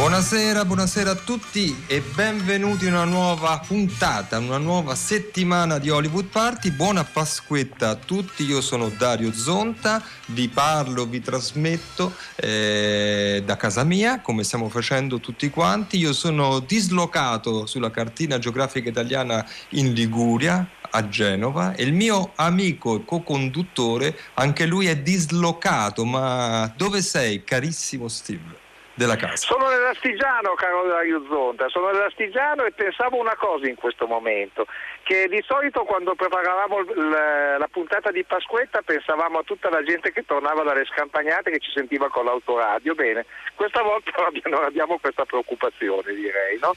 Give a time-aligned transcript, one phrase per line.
[0.00, 6.24] Buonasera, buonasera a tutti e benvenuti in una nuova puntata, una nuova settimana di Hollywood
[6.24, 6.70] Party.
[6.70, 13.84] Buona Pasquetta a tutti, io sono Dario Zonta, vi parlo, vi trasmetto eh, da casa
[13.84, 15.98] mia, come stiamo facendo tutti quanti.
[15.98, 22.96] Io sono dislocato sulla cartina geografica italiana in Liguria, a Genova e il mio amico
[22.96, 28.59] e co-conduttore, anche lui è dislocato, ma dove sei carissimo Steve?
[28.94, 29.46] Della casa.
[29.46, 34.66] Sono nell'Astigiano, caro Dario Zonta, sono nell'Astigiano e pensavo una cosa in questo momento,
[35.04, 40.12] che di solito quando preparavamo l- la puntata di Pasquetta pensavamo a tutta la gente
[40.12, 43.24] che tornava dalle scampagnate che ci sentiva con l'autoradio, bene,
[43.54, 44.10] questa volta
[44.50, 46.74] non abbiamo questa preoccupazione direi, no?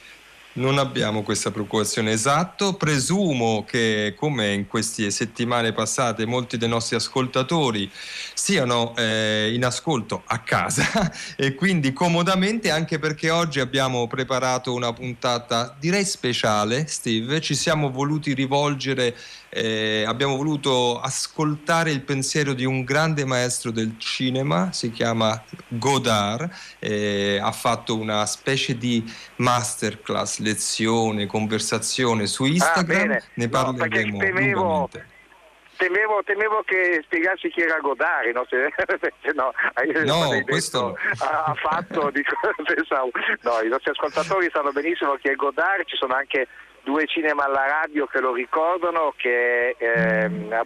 [0.56, 2.12] Non abbiamo questa preoccupazione.
[2.12, 7.90] Esatto, presumo che come in queste settimane passate molti dei nostri ascoltatori
[8.34, 14.92] siano eh, in ascolto a casa e quindi comodamente anche perché oggi abbiamo preparato una
[14.92, 19.16] puntata direi speciale, Steve, ci siamo voluti rivolgere
[19.56, 26.50] eh, abbiamo voluto ascoltare il pensiero di un grande maestro del cinema, si chiama Godard,
[26.80, 29.04] eh, ha fatto una specie di
[29.36, 34.90] masterclass, lezione, conversazione su Instagram, ah, ne parleremo no, temevo,
[35.76, 38.46] temevo, temevo, che spiegassi chi era Godard, no?
[38.48, 38.72] Se,
[39.34, 39.52] no,
[40.04, 45.34] no questo ha, ha fatto, dico, pensavo, no, i nostri ascoltatori sanno benissimo chi è
[45.34, 46.46] Godard, ci sono anche
[46.84, 50.64] due cinema alla radio che lo ricordano, che è ehm, a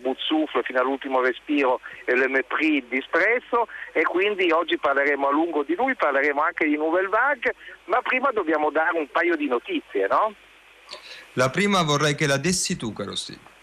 [0.63, 5.75] fino all'ultimo respiro e Le Mépris di Espresso e quindi oggi parleremo a lungo di
[5.75, 7.55] lui, parleremo anche di Nouvelle Vague,
[7.85, 10.35] ma prima dobbiamo dare un paio di notizie, no?
[11.35, 13.57] La prima vorrei che la dessi tu, caro Steve.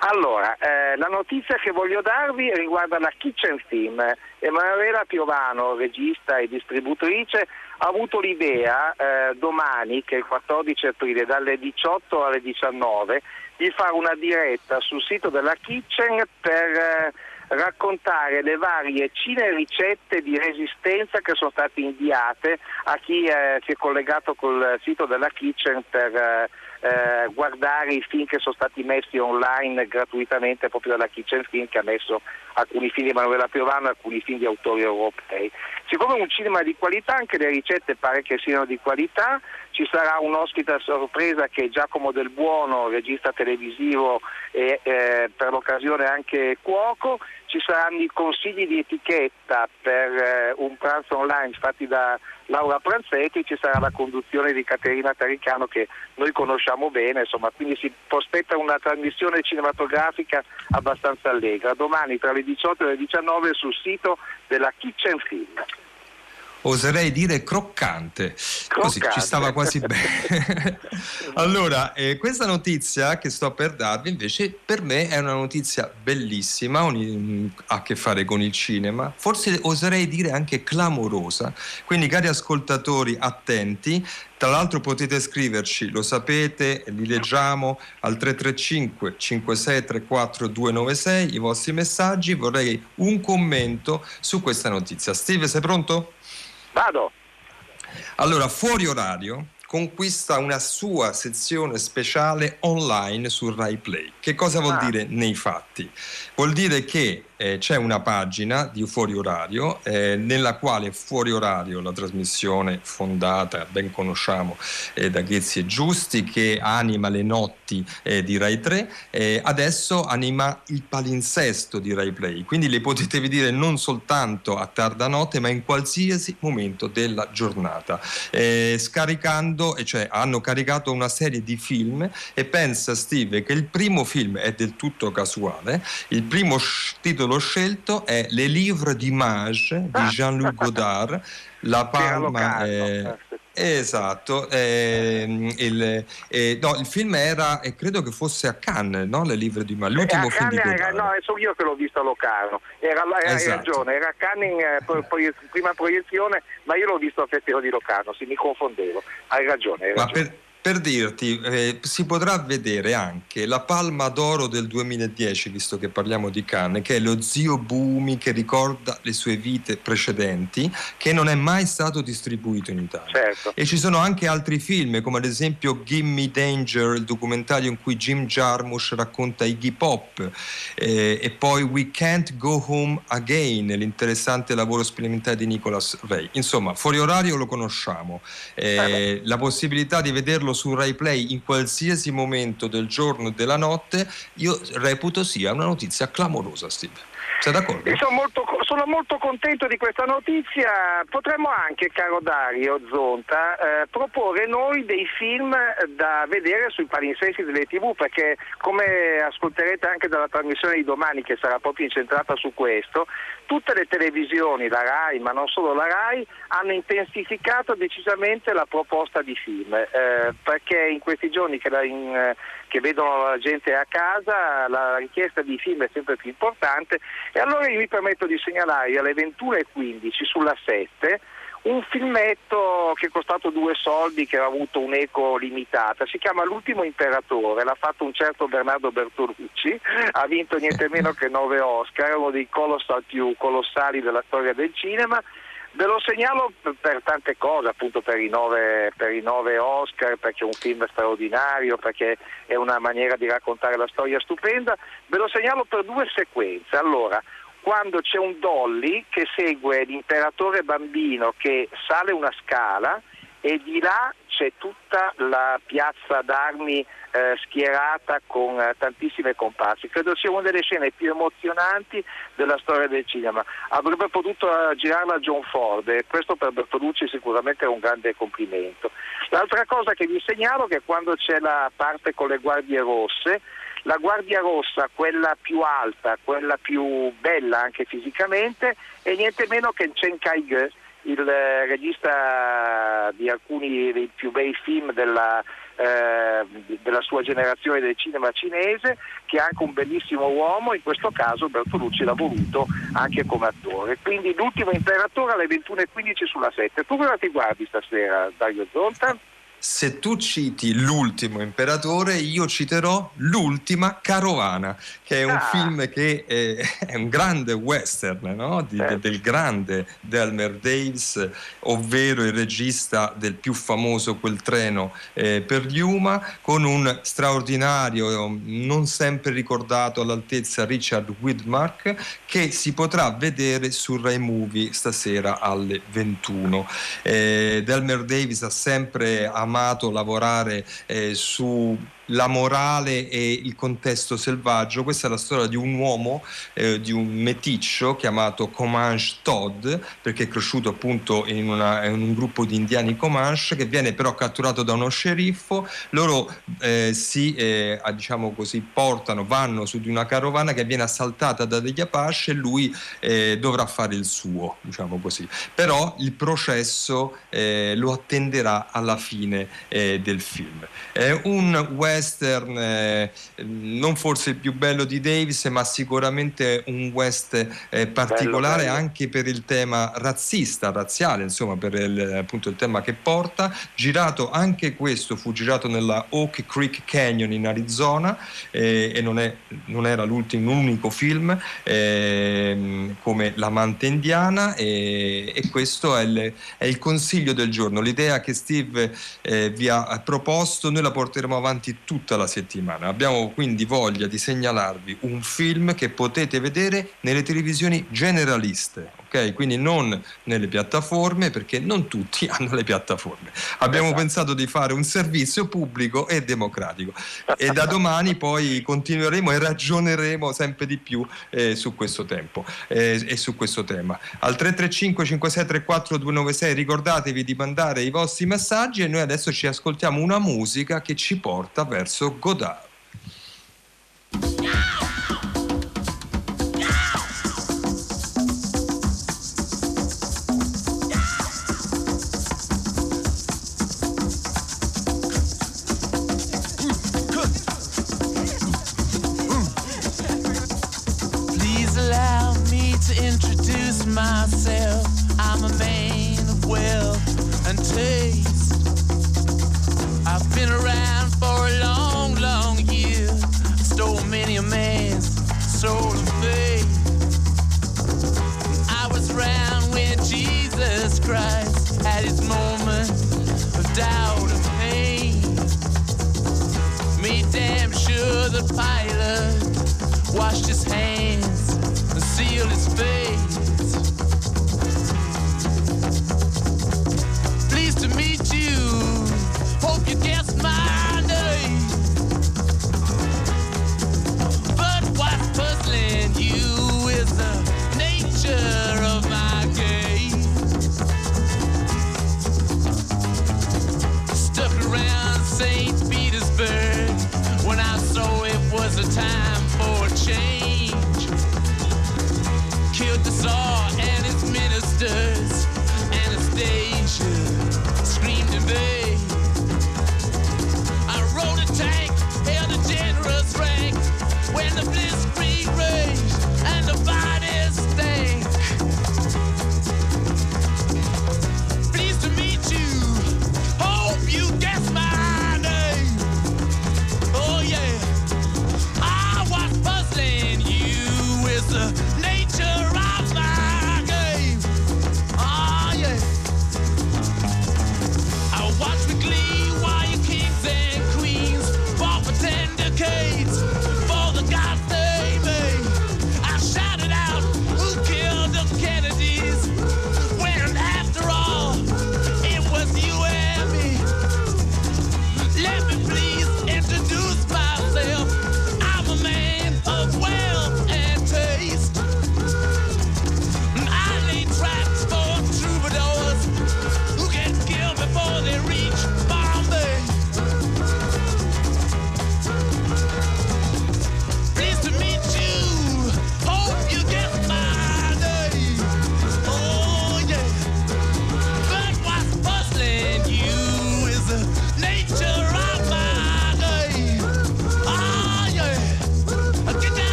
[0.00, 4.00] Allora, eh, la notizia che voglio darvi riguarda la Kitchen Team.
[4.38, 11.24] Emanuela Piovano, regista e distributrice, ha avuto l'idea eh, domani, che è il 14 aprile,
[11.24, 13.22] dalle 18 alle 19,
[13.56, 17.12] di fare una diretta sul sito della Kitchen per eh,
[17.48, 23.72] raccontare le varie cine ricette di resistenza che sono state inviate a chi eh, si
[23.72, 26.48] è collegato col sito della Kitchen per
[26.80, 31.78] eh, guardare i film che sono stati messi online gratuitamente proprio dalla Kitchen Film che
[31.78, 32.20] ha messo
[32.54, 35.50] alcuni film di Emanuela Piovano e alcuni film di autori europei.
[35.88, 39.40] Siccome è un cinema di qualità, anche le ricette pare che siano di qualità,
[39.70, 45.30] ci sarà un ospite a sorpresa che è Giacomo Del Buono, regista televisivo e eh,
[45.34, 51.52] per l'occasione anche cuoco, ci saranno i consigli di etichetta per eh, un pranzo online
[51.58, 57.20] fatti da Laura Pranzetti, ci sarà la conduzione di Caterina Taricano che noi conosciamo bene,
[57.20, 61.74] insomma, quindi si prospetta una trasmissione cinematografica abbastanza allegra.
[61.74, 65.46] Domani tra le 18 e le 19 sul sito della Kitchen Film
[66.62, 68.34] oserei dire croccante.
[68.34, 68.34] croccante.
[68.68, 70.78] Così ci stava quasi bene.
[71.34, 76.82] allora, eh, questa notizia che sto per darvi invece per me è una notizia bellissima,
[76.82, 81.52] un, ha a che fare con il cinema, forse oserei dire anche clamorosa.
[81.84, 84.04] Quindi cari ascoltatori attenti,
[84.36, 92.34] tra l'altro potete scriverci, lo sapete, li leggiamo al 335 5634 296 i vostri messaggi,
[92.34, 95.12] vorrei un commento su questa notizia.
[95.12, 96.12] Steve, sei pronto?
[96.72, 97.12] Vado.
[98.16, 104.14] Allora, fuori orario conquista una sua sezione speciale online su Rai Play.
[104.18, 104.84] Che cosa vuol ah.
[104.84, 105.90] dire nei fatti?
[106.34, 111.80] Vuol dire che eh, c'è una pagina di Fuori Orario eh, nella quale Fuori Orario,
[111.80, 114.56] la trasmissione fondata, ben conosciamo,
[114.94, 120.04] eh, da Ghezzi e Giusti, che anima le notti eh, di Rai 3, eh, adesso
[120.04, 122.44] anima il palinsesto di Rai Play.
[122.44, 128.00] Quindi le potete vedere non soltanto a tarda notte, ma in qualsiasi momento della giornata.
[128.30, 134.02] Eh, scaricando, cioè hanno caricato una serie di film e pensa Steve che il primo
[134.04, 136.58] film è del tutto casuale, il primo
[137.00, 140.08] titolo titolo scelto è Le Livres d'Image di ah.
[140.08, 141.20] Jean-Luc Godard.
[141.62, 143.16] La Palma è...
[143.52, 145.26] Esatto, eh,
[145.58, 149.24] il, eh, no, il, film era, e credo che fosse a Cannes, no?
[149.24, 150.94] Le Livre di Mal, l'ultimo eh, film Cannes di Godard.
[150.94, 153.50] Era, no, so io che l'ho visto a Locarno, era, era, esatto.
[153.50, 155.04] hai ragione, era a Cannes in eh, pro,
[155.50, 159.86] prima proiezione, ma io l'ho visto al Festival di Locarno, sì, mi confondevo, hai ragione.
[159.86, 160.46] Hai ragione.
[160.60, 166.30] Per, dirti, eh, si potrà vedere anche la Palma d'Oro del 2010, visto che parliamo
[166.30, 171.28] di Cannes, che è lo zio Bumi che ricorda le sue vite precedenti, che non
[171.28, 173.12] è mai stato distribuito in Italia.
[173.12, 173.52] Certo.
[173.54, 177.96] E ci sono anche altri film, come ad esempio Gimme Danger, il documentario in cui
[177.96, 180.30] Jim Jarmusch racconta Iggy Pop,
[180.74, 186.28] eh, e poi We Can't Go Home Again, l'interessante lavoro sperimentale di Nicholas Ray.
[186.32, 188.20] Insomma, fuori orario lo conosciamo.
[188.54, 193.56] Eh, la possibilità di vederlo su Rai Play in qualsiasi momento del giorno e della
[193.56, 197.16] notte, io reputo sia una notizia clamorosa, Steve.
[197.40, 197.94] Sei d'accordo?
[197.96, 201.04] Sono molto, sono molto, contento di questa notizia.
[201.08, 205.56] Potremmo anche, caro Dario Zonta, eh, proporre noi dei film
[205.94, 211.38] da vedere sui palinsensi delle tv, perché come ascolterete anche dalla trasmissione di domani, che
[211.40, 213.06] sarà proprio incentrata su questo,
[213.46, 219.22] tutte le televisioni, la RAI, ma non solo la RAI, hanno intensificato decisamente la proposta
[219.22, 222.34] di film, eh, perché in questi giorni che, la, in,
[222.68, 227.00] che vedono la gente a casa la richiesta di film è sempre più importante
[227.32, 231.20] e allora io mi permetto di segnalare alle 21.15 sulla 7
[231.62, 236.84] un filmetto che è costato due soldi, che ha avuto un'eco limitata, si chiama L'ultimo
[236.84, 239.78] imperatore, l'ha fatto un certo Bernardo Bertolucci,
[240.12, 244.72] ha vinto niente meno che nove Oscar, uno dei colossal più colossali della storia del
[244.74, 245.22] cinema.
[245.78, 250.42] Ve lo segnalo per tante cose, appunto per i, nove, per i nove Oscar, perché
[250.42, 252.16] è un film straordinario, perché
[252.46, 254.76] è una maniera di raccontare la storia stupenda.
[255.06, 256.76] Ve lo segnalo per due sequenze.
[256.76, 257.22] Allora,
[257.60, 263.00] quando c'è un dolly che segue l'imperatore bambino che sale una scala
[263.40, 269.88] e di là c'è tutta la piazza d'armi eh, schierata con eh, tantissime comparse.
[269.88, 272.04] Credo sia una delle scene più emozionanti
[272.36, 273.44] della storia del cinema.
[273.70, 278.92] Avrebbe potuto eh, girarla John Ford e questo per Bertolucci sicuramente è un grande complimento.
[279.30, 283.40] L'altra cosa che vi segnalo è che quando c'è la parte con le guardie rosse,
[283.82, 289.90] la Guardia Rossa, quella più alta, quella più bella anche fisicamente, è niente meno che
[289.94, 290.70] Chen Kai-ge,
[291.02, 295.42] il eh, regista di alcuni dei più bei film della,
[295.76, 296.44] eh,
[296.82, 301.48] della sua generazione del cinema cinese, che è anche un bellissimo uomo, in questo caso
[301.48, 303.98] Bertolucci l'ha voluto anche come attore.
[304.02, 306.84] Quindi l'ultimo imperatore alle 21.15 sulla 7.
[306.84, 309.16] Tu cosa ti guardi stasera, Dario Zonta?
[309.60, 315.48] Se tu citi l'ultimo imperatore, io citerò l'ultima carovana, che è un ah.
[315.50, 318.62] film che è, è, un grande western no?
[318.62, 318.98] Di, eh.
[318.98, 321.28] del grande Delmer Davis,
[321.60, 328.86] ovvero il regista del più famoso Quel treno eh, per Yuma, con un straordinario, non
[328.86, 336.68] sempre ricordato all'altezza Richard Widmark, che si potrà vedere su Rai Movie stasera alle 21.
[337.02, 341.76] Eh, Delmer Davis ha sempre amato amato lavorare eh, su
[342.08, 344.84] la morale e il contesto selvaggio.
[344.84, 346.22] Questa è la storia di un uomo,
[346.54, 349.66] eh, di un meticcio chiamato Comanche Todd,
[350.02, 354.14] perché è cresciuto appunto in, una, in, un gruppo di indiani Comanche, che viene però
[354.14, 355.68] catturato da uno sceriffo.
[355.90, 361.44] Loro eh, si, eh, diciamo così, portano, vanno su di una carovana che viene assaltata
[361.44, 365.28] da degli Apache e lui eh, dovrà fare il suo, diciamo così.
[365.54, 370.66] Però il processo eh, lo attenderà alla fine eh, del film.
[370.92, 373.10] È un western western eh,
[373.44, 377.34] non forse il più bello di Davis, ma sicuramente un west
[377.68, 378.86] eh, particolare bello, bello.
[378.86, 383.54] anche per il tema razzista, razziale, insomma, per il, appunto il tema che porta.
[383.74, 388.16] Girato anche questo, fu girato nella Oak Creek Canyon in Arizona
[388.50, 389.34] eh, e non, è,
[389.66, 396.64] non, era l'ultimo, l'unico film ehm, come L'amante indiana e, e questo è il, è
[396.64, 397.80] il, consiglio del giorno.
[397.80, 402.86] L'idea che Steve eh, vi ha proposto, noi la porteremo avanti tutta la settimana.
[402.86, 409.34] Abbiamo quindi voglia di segnalarvi un film che potete vedere nelle televisioni generaliste, ok?
[409.34, 413.30] Quindi non nelle piattaforme perché non tutti hanno le piattaforme.
[413.58, 414.00] Abbiamo esatto.
[414.00, 416.92] pensato di fare un servizio pubblico e democratico
[417.36, 423.02] e da domani poi continueremo e ragioneremo sempre di più eh, su questo tempo eh,
[423.06, 423.98] e su questo tema.
[424.20, 430.00] Al 335 5634 296 ricordatevi di mandare i vostri messaggi e noi adesso ci ascoltiamo
[430.00, 432.66] una musica che ci porta verso Godard.
[480.28, 481.37] Washed his hands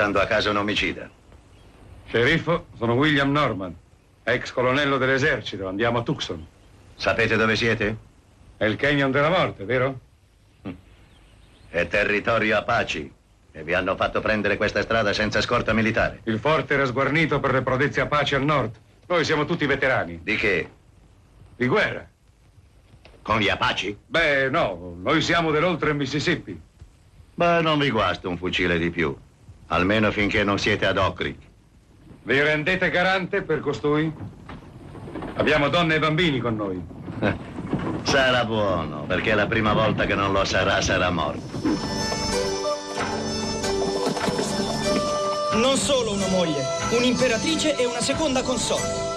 [0.00, 1.10] Sto riportando a casa un omicida.
[2.06, 3.76] Sceriffo, sono William Norman,
[4.22, 5.68] ex colonnello dell'esercito.
[5.68, 6.46] Andiamo a Tucson.
[6.96, 7.96] Sapete dove siete?
[8.56, 10.00] È il Canyon della Morte, vero?
[11.68, 13.10] È territorio Apache.
[13.52, 16.20] E vi hanno fatto prendere questa strada senza scorta militare.
[16.24, 18.74] Il forte era sguarnito per le prodezze Apache al nord.
[19.06, 20.20] Noi siamo tutti veterani.
[20.22, 20.70] Di che?
[21.56, 22.08] Di guerra.
[23.20, 23.98] Con gli Apache?
[24.06, 26.58] Beh, no, noi siamo dell'oltre Mississippi.
[27.34, 29.14] Beh, non vi guasta un fucile di più.
[29.72, 31.38] Almeno finché non siete ad Oak Creek.
[32.24, 34.12] Vi rendete garante per costui?
[35.34, 36.82] Abbiamo donne e bambini con noi.
[38.02, 41.60] Sarà buono, perché la prima volta che non lo sarà, sarà morto.
[45.54, 49.08] Non solo una moglie, un'imperatrice e una seconda consorte.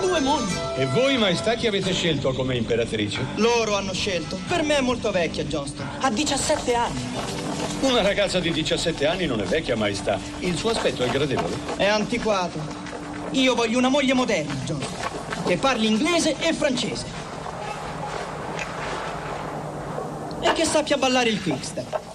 [0.00, 0.52] Due mogli.
[0.76, 3.20] E voi, maestà, chi avete scelto come imperatrice?
[3.36, 4.38] Loro hanno scelto.
[4.48, 5.86] Per me è molto vecchia, Johnston.
[6.00, 7.49] Ha 17 anni.
[7.80, 10.18] Una ragazza di 17 anni non è vecchia, maestà.
[10.40, 11.56] Il suo aspetto è gradevole.
[11.76, 12.58] È antiquato.
[13.32, 15.44] Io voglio una moglie moderna, Johnston.
[15.46, 17.06] Che parli inglese e francese.
[20.40, 22.09] E che sappia ballare il quickstep.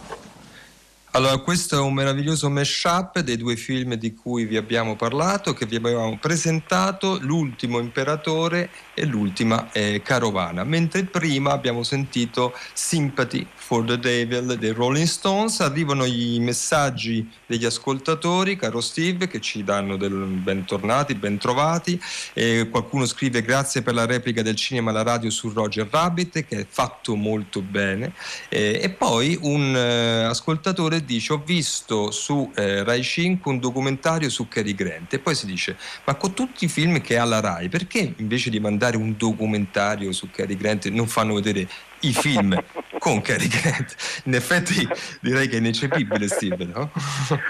[1.16, 5.66] Allora, questo è un meraviglioso mashup dei due film di cui vi abbiamo parlato, che
[5.66, 13.86] vi abbiamo presentato, L'ultimo imperatore e L'ultima eh, carovana, mentre prima abbiamo sentito Sympathy for
[13.86, 15.62] the Devil dei Rolling Stones.
[15.62, 21.98] Arrivano i messaggi degli ascoltatori, caro Steve, che ci danno del bentornati, bentrovati.
[22.34, 26.60] Eh, qualcuno scrive grazie per la replica del cinema alla radio su Roger Rabbit, che
[26.60, 28.12] è fatto molto bene.
[28.50, 34.30] Eh, e poi un eh, ascoltatore dice ho visto su eh, Rai 5 un documentario
[34.30, 37.40] su Cary Grant e poi si dice ma con tutti i film che ha la
[37.40, 41.68] Rai perché invece di mandare un documentario su Cary Grant non fanno vedere
[42.02, 42.62] i film
[43.00, 44.88] con Cary Grant in effetti
[45.22, 46.92] direi che è ineccepibile Steve no?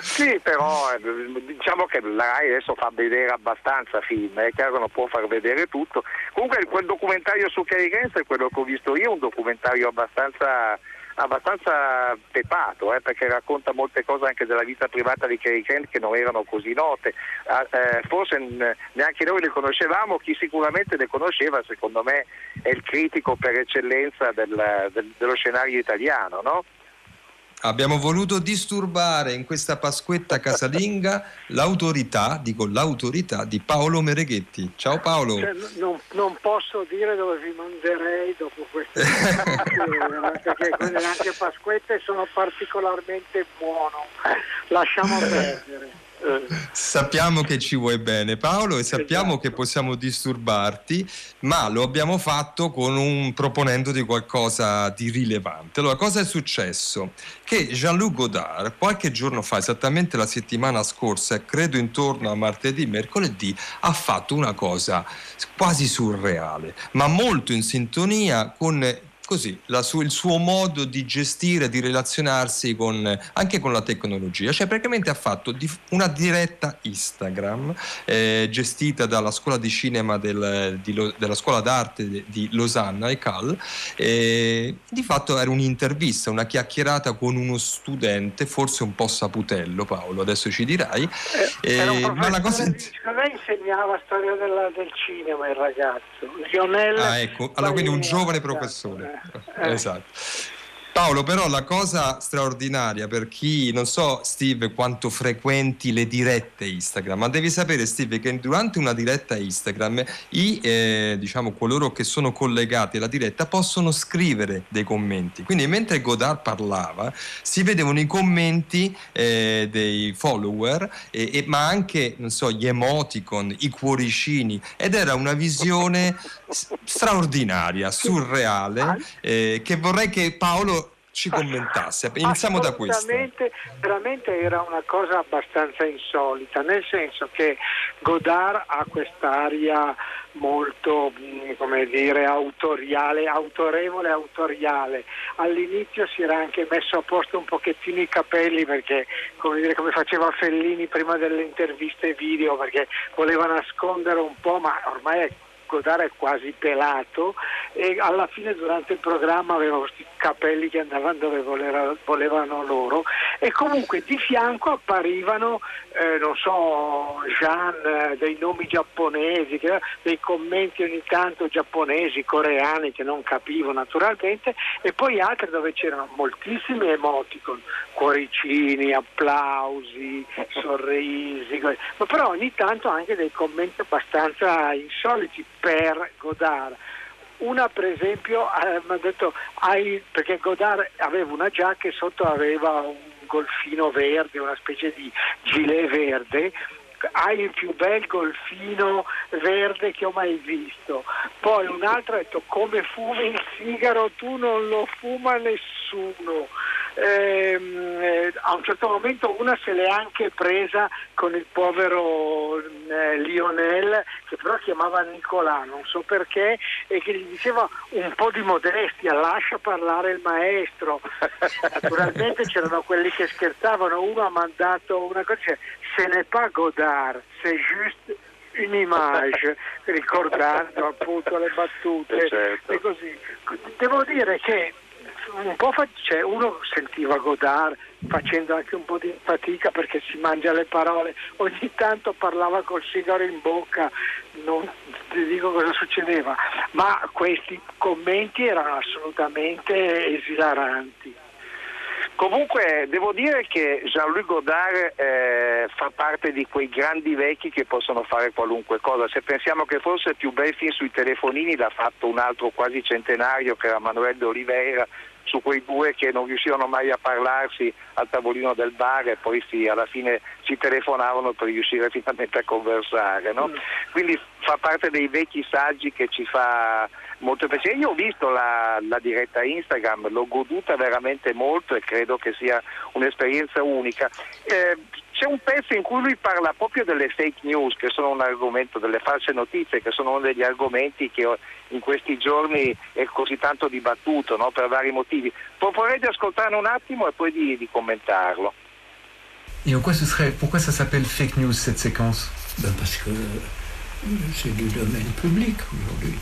[0.02, 4.80] Sì, però eh, diciamo che la RAI adesso fa vedere abbastanza film, è chiaro che
[4.80, 6.04] non può far vedere tutto.
[6.34, 10.78] Comunque quel documentario su Cary Grant è quello che ho visto io, un documentario abbastanza
[11.16, 16.00] abbastanza pepato eh, perché racconta molte cose anche della vita privata di Cary Grant che
[16.00, 17.14] non erano così note
[17.48, 18.38] Ah, eh, forse
[18.94, 22.26] neanche noi le conoscevamo chi sicuramente le conosceva secondo me
[22.62, 26.64] è il critico per eccellenza del- del- dello scenario italiano no?
[27.68, 35.40] Abbiamo voluto disturbare in questa Pasquetta casalinga l'autorità dico l'autorità di Paolo Mereghetti ciao Paolo
[35.40, 39.04] Cioè, non, non posso dire dove vi manderei dopo queste
[40.42, 44.06] perché quelle anche pasquette sono particolarmente buono.
[44.70, 46.04] Lasciamo perdere.
[46.72, 49.40] Sappiamo che ci vuoi bene Paolo e sappiamo Esatto.
[49.40, 51.08] che possiamo disturbarti,
[51.42, 55.80] ma lo abbiamo fatto con un proponendo di qualcosa di rilevante.
[55.80, 57.12] Allora, cosa è successo?
[57.44, 63.56] Che Jean-Luc Godard qualche giorno fa, esattamente la settimana scorsa, credo intorno a martedì, mercoledì,
[63.82, 65.06] ha fatto una cosa
[65.56, 68.84] quasi surreale, ma molto in sintonia con
[69.26, 74.52] così, su- il suo modo di gestire, di relazionarsi con, anche con la tecnologia.
[74.52, 77.74] Cioè praticamente ha fatto di- una diretta Instagram
[78.06, 83.18] eh, gestita dalla scuola di cinema del- di della scuola d'arte di- di Losanna e
[83.18, 83.58] Cal.
[83.96, 90.22] E di fatto era un'intervista, una chiacchierata con uno studente, forse un po' saputello Paolo,
[90.22, 91.08] adesso ci dirai.
[91.62, 92.64] Eh, Eh, ma la cosa...
[92.66, 96.04] me insegnava storia della- del cinema il ragazzo.
[96.52, 99.15] Lionel Ah, ecco, allora quindi un giovane professore.
[99.58, 99.74] Eh.
[99.74, 100.04] Esatto.
[100.96, 107.20] Paolo, però la cosa straordinaria per chi, non so Steve quanto frequenti le dirette Instagram,
[107.20, 112.32] ma devi sapere Steve che durante una diretta Instagram i, eh, diciamo, coloro che sono
[112.32, 115.44] collegati alla diretta possono scrivere dei commenti.
[115.44, 117.12] Quindi mentre Godard parlava
[117.42, 123.54] si vedevano i commenti eh, dei follower, e- e- ma anche, non so, gli emoticon,
[123.60, 126.16] i cuoricini ed era una visione
[126.86, 130.85] straordinaria, surreale, eh, che vorrei che Paolo
[131.16, 132.12] ci commentasse.
[132.14, 133.06] Iniziamo da questo.
[133.80, 137.58] Veramente era una cosa abbastanza insolita, nel senso che
[138.00, 139.96] Godard ha quest'aria
[140.34, 145.06] molto, mh, come dire, autoriale, autorevole, autoriale.
[145.38, 149.08] All'inizio si era anche messo a posto un pochettino i capelli perché,
[149.38, 154.82] come, dire, come faceva Fellini prima delle interviste video, perché voleva nascondere un po', ma
[154.88, 155.30] ormai è
[155.68, 157.36] Godard è quasi pelato
[157.74, 163.04] e alla fine durante il programma aveva questi capelli che andavano dove volera- volevano loro
[163.40, 165.60] e comunque di fianco apparivano
[165.92, 169.60] eh, non so Jean eh, dei nomi giapponesi
[170.02, 176.08] dei commenti ogni tanto giapponesi coreani che non capivo naturalmente e poi altri dove c'erano
[176.16, 177.62] moltissimi emoticon
[177.94, 180.26] cuoricini applausi
[180.62, 186.76] sorrisi ma però ogni tanto anche dei commenti abbastanza insoliti per Godard
[187.38, 192.24] una per esempio eh, mi ha detto hai, perché Godard aveva una giacca e sotto
[192.24, 195.12] aveva un golfino verde, una specie di
[195.44, 196.54] gilet verde
[197.12, 201.04] hai il più bel golfino verde che ho mai visto.
[201.40, 206.48] Poi un altro ha detto come fumi il sigaro tu non lo fuma nessuno.
[206.98, 213.18] Ehm, eh, a un certo momento una se l'è anche presa con il povero eh,
[213.18, 218.42] Lionel che però chiamava Nicolà, non so perché, e che gli diceva un po' di
[218.42, 221.02] modestia, lascia parlare il maestro.
[221.62, 225.58] Naturalmente c'erano quelli che scherzavano, uno ha mandato una cosa,
[225.96, 228.18] ce n'est pas Godard, c'est juste
[228.58, 232.72] un'image, ricordando appunto le battute Certo.
[232.72, 233.20] e così.
[233.78, 234.74] Devo dire che
[235.44, 240.18] un po' fa- cioè, uno sentiva Godard facendo anche un po' di fatica perché si
[240.18, 243.92] mangia le parole, ogni tanto parlava col sigaro in bocca,
[244.46, 244.70] non
[245.10, 246.36] ti dico cosa succedeva,
[246.72, 251.24] ma questi commenti erano assolutamente esilaranti.
[252.16, 258.04] Comunque devo dire che Jean-Luc Godard eh, fa parte di quei grandi vecchi che possono
[258.04, 259.06] fare qualunque cosa.
[259.10, 262.82] Se pensiamo che forse il più bel film sui telefonini l'ha fatto un altro quasi
[262.84, 264.88] centenario che era Manuel de Oliveira,
[265.26, 269.44] su quei due che non riuscivano mai a parlarsi al tavolino del bar e poi
[269.50, 273.34] si- alla fine si telefonavano per riuscire finalmente a conversare.
[273.34, 273.50] no?
[273.92, 276.88] Quindi fa parte dei vecchi saggi che ci fa
[277.26, 277.76] molto piacere.
[277.76, 282.62] Io ho visto la, la diretta Instagram, l'ho goduta veramente molto e credo che sia
[282.94, 284.10] un'esperienza unica.
[284.44, 284.78] Eh,
[285.12, 288.80] c'è un pezzo in cui lui parla proprio delle fake news, che sono un argomento,
[288.80, 291.26] delle false notizie, che sono uno degli argomenti che
[291.70, 294.52] in questi giorni è così tanto dibattuto no?
[294.52, 295.32] per vari motivi.
[295.58, 298.54] Proporrei di ascoltarne un attimo e poi di, di commentarlo.
[299.66, 303.10] Et en quoi ce serait, pourquoi ça s'appelle fake news cette séquence Ben parce que
[303.10, 303.40] euh,
[304.34, 306.20] c'est du domaine public aujourd'hui.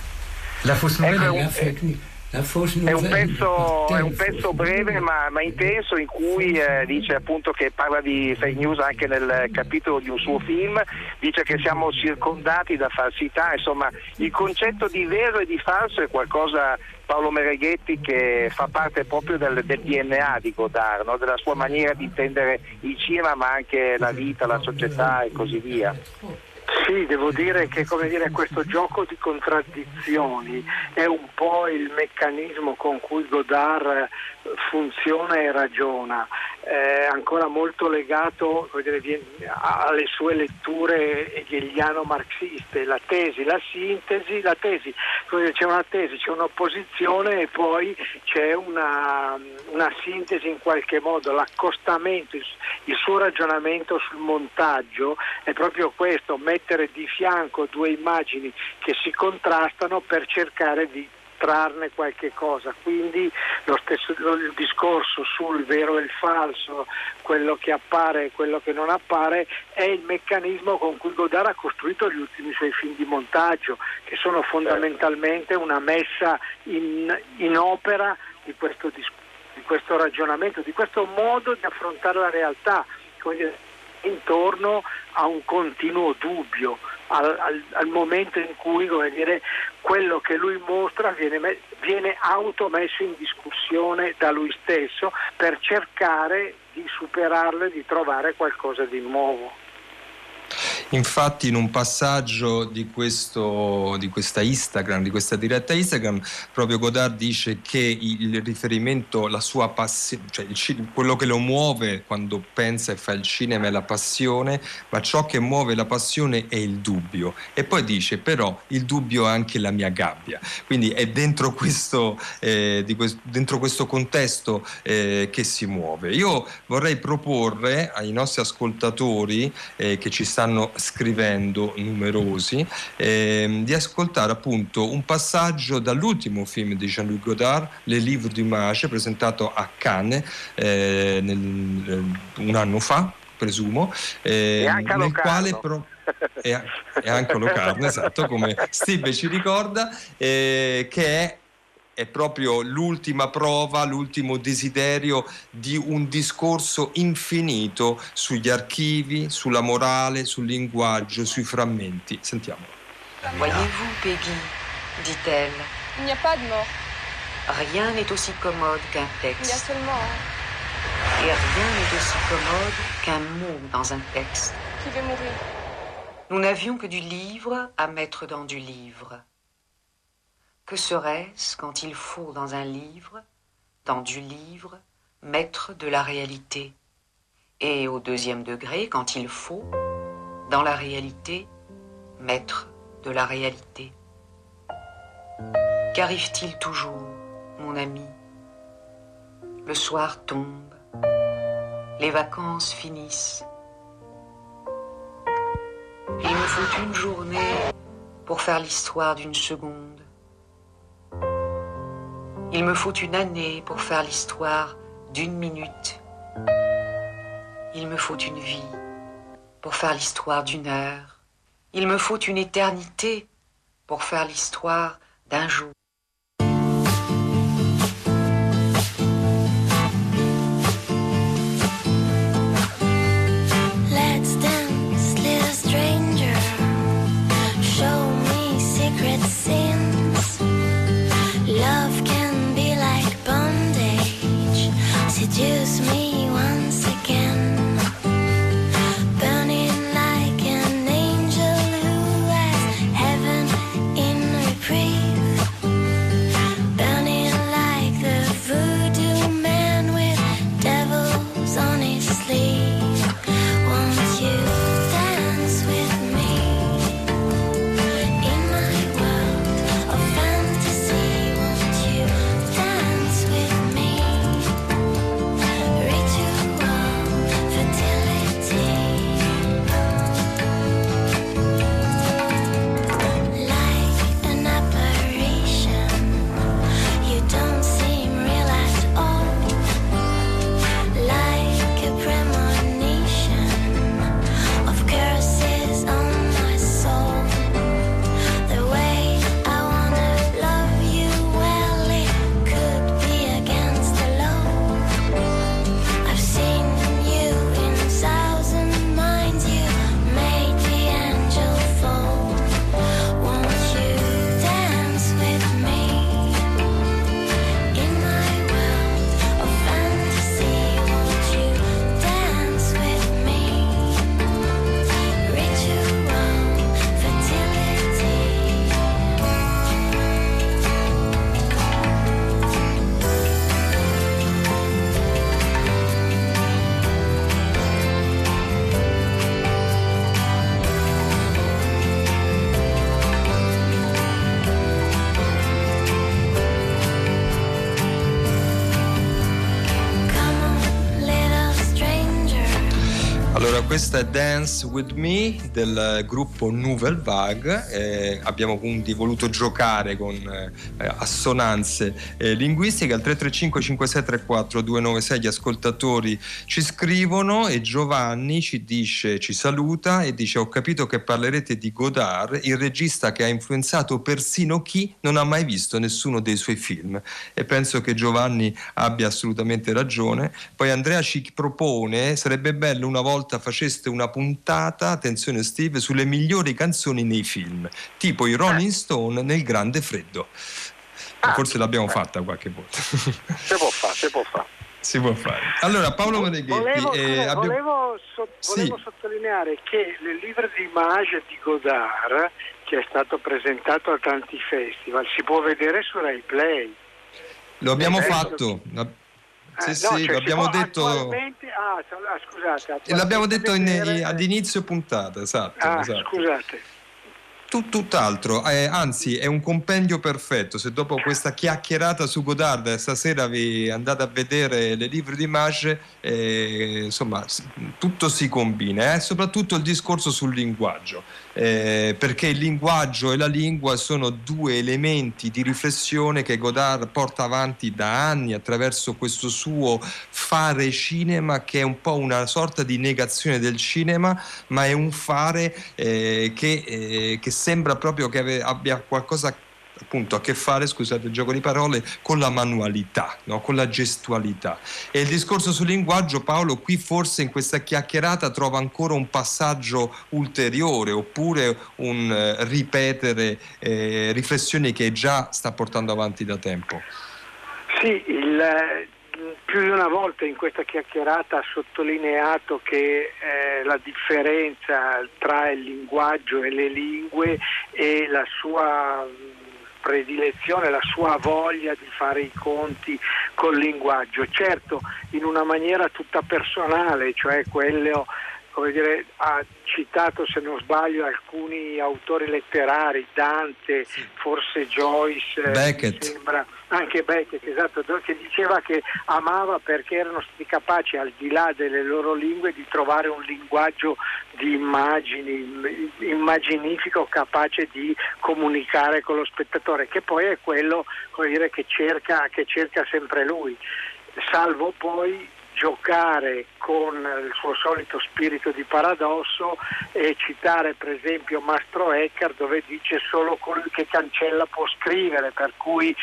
[0.64, 2.00] La fausse nouvelle Ecco, news.
[2.32, 6.84] La fausse È un pezzo, è un pezzo breve ma, ma intenso in cui eh,
[6.88, 10.82] dice appunto che parla di fake news anche nel capitolo di un suo film,
[11.20, 16.08] dice che siamo circondati da falsità, insomma il concetto di vero e di falso è
[16.08, 21.18] qualcosa Paolo Mereghetti che fa parte proprio del, del DNA di Godard, no?
[21.18, 25.60] della sua maniera di intendere il cinema ma anche la vita, la società e così
[25.60, 25.96] via.
[26.86, 33.00] Sì, devo dire che dire, questo gioco di contraddizioni è un po' il meccanismo con
[33.00, 34.10] cui Godard
[34.70, 36.28] funziona e ragiona,
[36.60, 38.70] è ancora molto legato
[39.02, 44.94] dire, alle sue letture hegeliano-marxiste, la tesi, la sintesi, la tesi,
[45.54, 49.38] c'è una tesi, c'è un'opposizione e poi c'è una,
[49.72, 52.46] una sintesi in qualche modo, l'accostamento, il,
[52.86, 55.18] il suo ragionamento sul montaggio.
[55.44, 61.08] È proprio questo, mettere di fianco due immagini che si contrastano per cercare di
[61.44, 62.74] trarne qualche cosa.
[62.82, 63.30] Quindi
[63.66, 66.88] lo stesso il discorso sul vero e il falso,
[67.22, 71.54] quello che appare e quello che non appare, è il meccanismo con cui Godard ha
[71.54, 78.16] costruito gli ultimi suoi film di montaggio, che sono fondamentalmente una messa in, in opera
[78.46, 82.86] di questo, di questo ragionamento, di questo modo di affrontare la realtà.
[84.04, 84.82] intorno
[85.14, 86.78] a un continuo dubbio,
[87.14, 89.42] al, al, al momento in cui dire,
[89.82, 96.86] quello che lui mostra viene, viene automesso in discussione da lui stesso per cercare di
[96.88, 99.63] superarlo e di trovare qualcosa di nuovo.
[100.90, 107.16] Infatti in un passaggio di, questo, di questa Instagram, di questa diretta Instagram, proprio Godard
[107.16, 112.92] dice che il riferimento, la sua passione, cioè il, quello che lo muove quando pensa
[112.92, 116.78] e fa il cinema è la passione, ma ciò che muove la passione è il
[116.78, 117.34] dubbio.
[117.54, 120.40] E poi dice però il dubbio è anche la mia gabbia.
[120.66, 126.14] Quindi è dentro questo, eh, questo, dentro questo contesto eh, che si muove.
[126.14, 132.66] Io vorrei proporre ai nostri ascoltatori eh, che ci stanno scrivendo numerosi,
[132.98, 139.54] ehm, di ascoltare appunto un passaggio dall'ultimo film di Jean-Luc Godard, Le Livre d'Image, presentato
[139.54, 140.24] a Cannes
[140.56, 142.04] eh, nel,
[142.38, 145.58] un anno fa, presumo, eh, nel quale
[146.42, 146.62] e,
[147.02, 151.38] e anche Locarno, esatto, come Steve ci ricorda, eh, che è
[151.94, 160.46] è proprio l'ultima prova, l'ultimo desiderio di un discorso infinito sugli archivi, sulla morale, sul
[160.46, 162.18] linguaggio, sui frammenti.
[162.22, 162.66] Sentiamo.
[163.38, 164.38] Voyez-vous, Peggy,
[165.04, 165.52] dit-elle.
[166.00, 166.66] Il n'y a pas de mort.
[167.48, 169.44] Rien n'est aussi commode qu'un texte.
[169.44, 170.04] Il y a seulement.
[171.22, 174.54] Et rien n'est aussi commode qu'un mot dans un texte.
[174.84, 175.32] Qui veut mourir
[176.32, 179.24] Nous n'avions que du livre à mettre dans du livre.
[180.66, 183.22] Que serait-ce quand il faut dans un livre,
[183.84, 184.80] dans du livre,
[185.22, 186.74] mettre de la réalité?
[187.60, 189.66] Et au deuxième degré, quand il faut,
[190.50, 191.50] dans la réalité,
[192.22, 192.70] mettre
[193.04, 193.92] de la réalité?
[195.96, 197.10] Qu'arrive-t-il toujours,
[197.60, 198.06] mon ami?
[199.66, 200.74] Le soir tombe,
[202.00, 203.44] les vacances finissent.
[206.08, 207.54] Il me faut une journée
[208.26, 210.03] pour faire l'histoire d'une seconde
[212.54, 214.78] il me faut une année pour faire l'histoire
[215.12, 216.00] d'une minute.
[217.74, 218.70] Il me faut une vie
[219.60, 221.22] pour faire l'histoire d'une heure.
[221.74, 223.28] Il me faut une éternité
[223.88, 225.00] pour faire l'histoire
[225.32, 225.72] d'un jour.
[353.74, 357.72] Questa è Dance With Me del gruppo Nouvelle Vague.
[357.72, 362.94] Eh, abbiamo quindi voluto giocare con eh, assonanze eh, linguistiche.
[362.94, 370.14] Al 335 5634 296 gli ascoltatori ci scrivono e Giovanni ci dice, ci saluta e
[370.14, 375.18] dice ho capito che parlerete di Godard, il regista che ha influenzato persino chi non
[375.18, 377.02] ha mai visto nessuno dei suoi film.
[377.34, 380.32] E penso che Giovanni abbia assolutamente ragione.
[380.56, 386.54] Poi Andrea ci propone, sarebbe bello una volta faceste una puntata, attenzione Steve, sulle migliori
[386.54, 390.28] canzoni nei film, tipo i Rolling Stone nel Grande Freddo.
[391.22, 392.78] Ah, Forse l'abbiamo fatta qualche volta.
[392.82, 394.48] Si può fare, si può fare.
[394.82, 395.40] Si può fare.
[395.62, 398.56] Allora, Paolo Meneghetti, Volevo, eh, abbiamo- volevo so- Sì.
[398.68, 402.32] volevo sottolineare che il livre d'image di Godard,
[402.66, 406.76] che è stato presentato a tanti festival, si può vedere su Rai Play.
[407.60, 408.60] lo abbiamo fatto.
[408.74, 408.86] La-
[409.58, 410.86] Sì, Eh, sì, no, cioè, lo si abbiamo può detto.
[410.88, 412.92] attualmente- ah, ah, scusate.
[412.92, 415.66] E l'abbiamo attualmente detto in- in- ad inizio puntata, esatto.
[415.68, 416.10] Ah, esatto.
[416.10, 416.62] scusate.
[417.54, 420.58] Tu- tutt'altro, eh, anzi è un compendio perfetto.
[420.58, 426.82] Se dopo questa chiacchierata su Godard stasera vi andate a vedere le livre d'image, eh,
[426.86, 427.24] insomma,
[427.78, 433.28] tutto si combina, eh, soprattutto il discorso sul linguaggio, eh, perché il linguaggio e la
[433.28, 439.80] lingua sono due elementi di riflessione che Godard porta avanti da anni attraverso questo suo
[439.80, 444.92] fare cinema, che è un po' una sorta di negazione del cinema, ma è un
[444.92, 449.36] fare eh, che, eh, che sembra proprio che ave- abbia qualcosa
[449.82, 453.42] appunto a che fare, scusate il gioco di parole, con la manualità, no?
[453.42, 454.60] con la gestualità.
[454.92, 459.94] E il discorso sul linguaggio, Paolo, qui forse in questa chiacchierata trova ancora un passaggio
[460.10, 466.80] ulteriore oppure un eh, ripetere eh, riflessioni che già sta portando avanti da tempo.
[467.82, 468.88] Sì, il, eh,
[469.54, 475.62] più di una volta in questa chiacchierata ha sottolineato che eh, la differenza tra il
[475.62, 477.38] linguaggio e le lingue
[477.70, 483.00] e la sua mh, predilezione, la sua voglia di fare i conti
[483.36, 488.08] col linguaggio, certo in una maniera tutta personale, cioè quello
[488.54, 495.94] come dire, ha citato se non sbaglio alcuni autori letterari, Dante, forse Joyce, Beckett.
[495.94, 501.30] mi sembra, anche Beckett, esatto, che diceva che amava perché erano stati capaci al di
[501.30, 503.96] là delle loro lingue di trovare un linguaggio
[504.38, 510.86] di immagini, immaginifico capace di comunicare con lo spettatore, che poi è quello
[511.28, 513.56] dire, che, cerca, che cerca sempre lui,
[514.32, 519.58] salvo poi giocare con il suo solito spirito di paradosso
[519.92, 525.54] e citare per esempio Mastro Eckhart dove dice solo colui che cancella può scrivere, per
[525.58, 525.96] cui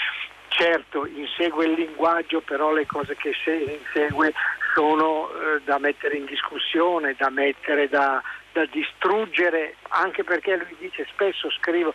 [0.61, 4.35] certo insegue il linguaggio, però le cose che se- insegue
[4.75, 11.07] sono eh, da mettere in discussione, da mettere da, da distruggere, anche perché lui dice
[11.11, 11.95] spesso scrivo,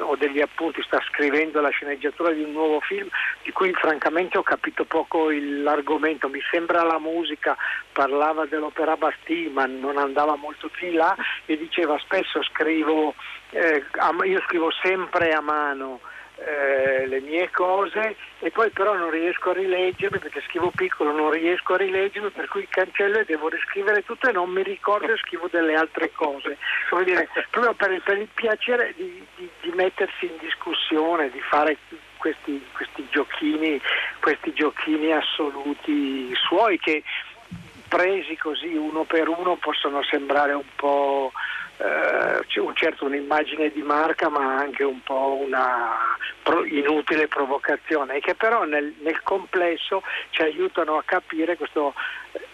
[0.00, 3.08] ho degli appunti, sta scrivendo la sceneggiatura di un nuovo film
[3.44, 7.56] di cui francamente ho capito poco l'argomento, mi sembra la musica,
[7.92, 11.14] parlava dell'opera Bastille ma non andava molto più in là
[11.46, 13.14] e diceva spesso scrivo,
[13.50, 13.84] eh,
[14.24, 16.00] io scrivo sempre a mano
[16.44, 21.30] eh, le mie cose e poi però non riesco a rileggermi perché scrivo piccolo, non
[21.30, 25.16] riesco a rileggermi per cui cancello e devo riscrivere tutto e non mi ricordo e
[25.18, 26.58] scrivo delle altre cose.
[26.90, 31.76] Come dire, proprio per, per il piacere di, di- di mettersi in discussione, di fare
[32.16, 33.80] questi, questi giochini,
[34.20, 37.02] questi giochini assoluti suoi che
[37.88, 41.30] presi così uno per uno possono sembrare un po'
[41.82, 48.20] eh, un certo un'immagine di marca ma anche un po' una pro- inutile provocazione e
[48.20, 51.94] che però nel, nel complesso ci aiutano a capire questo-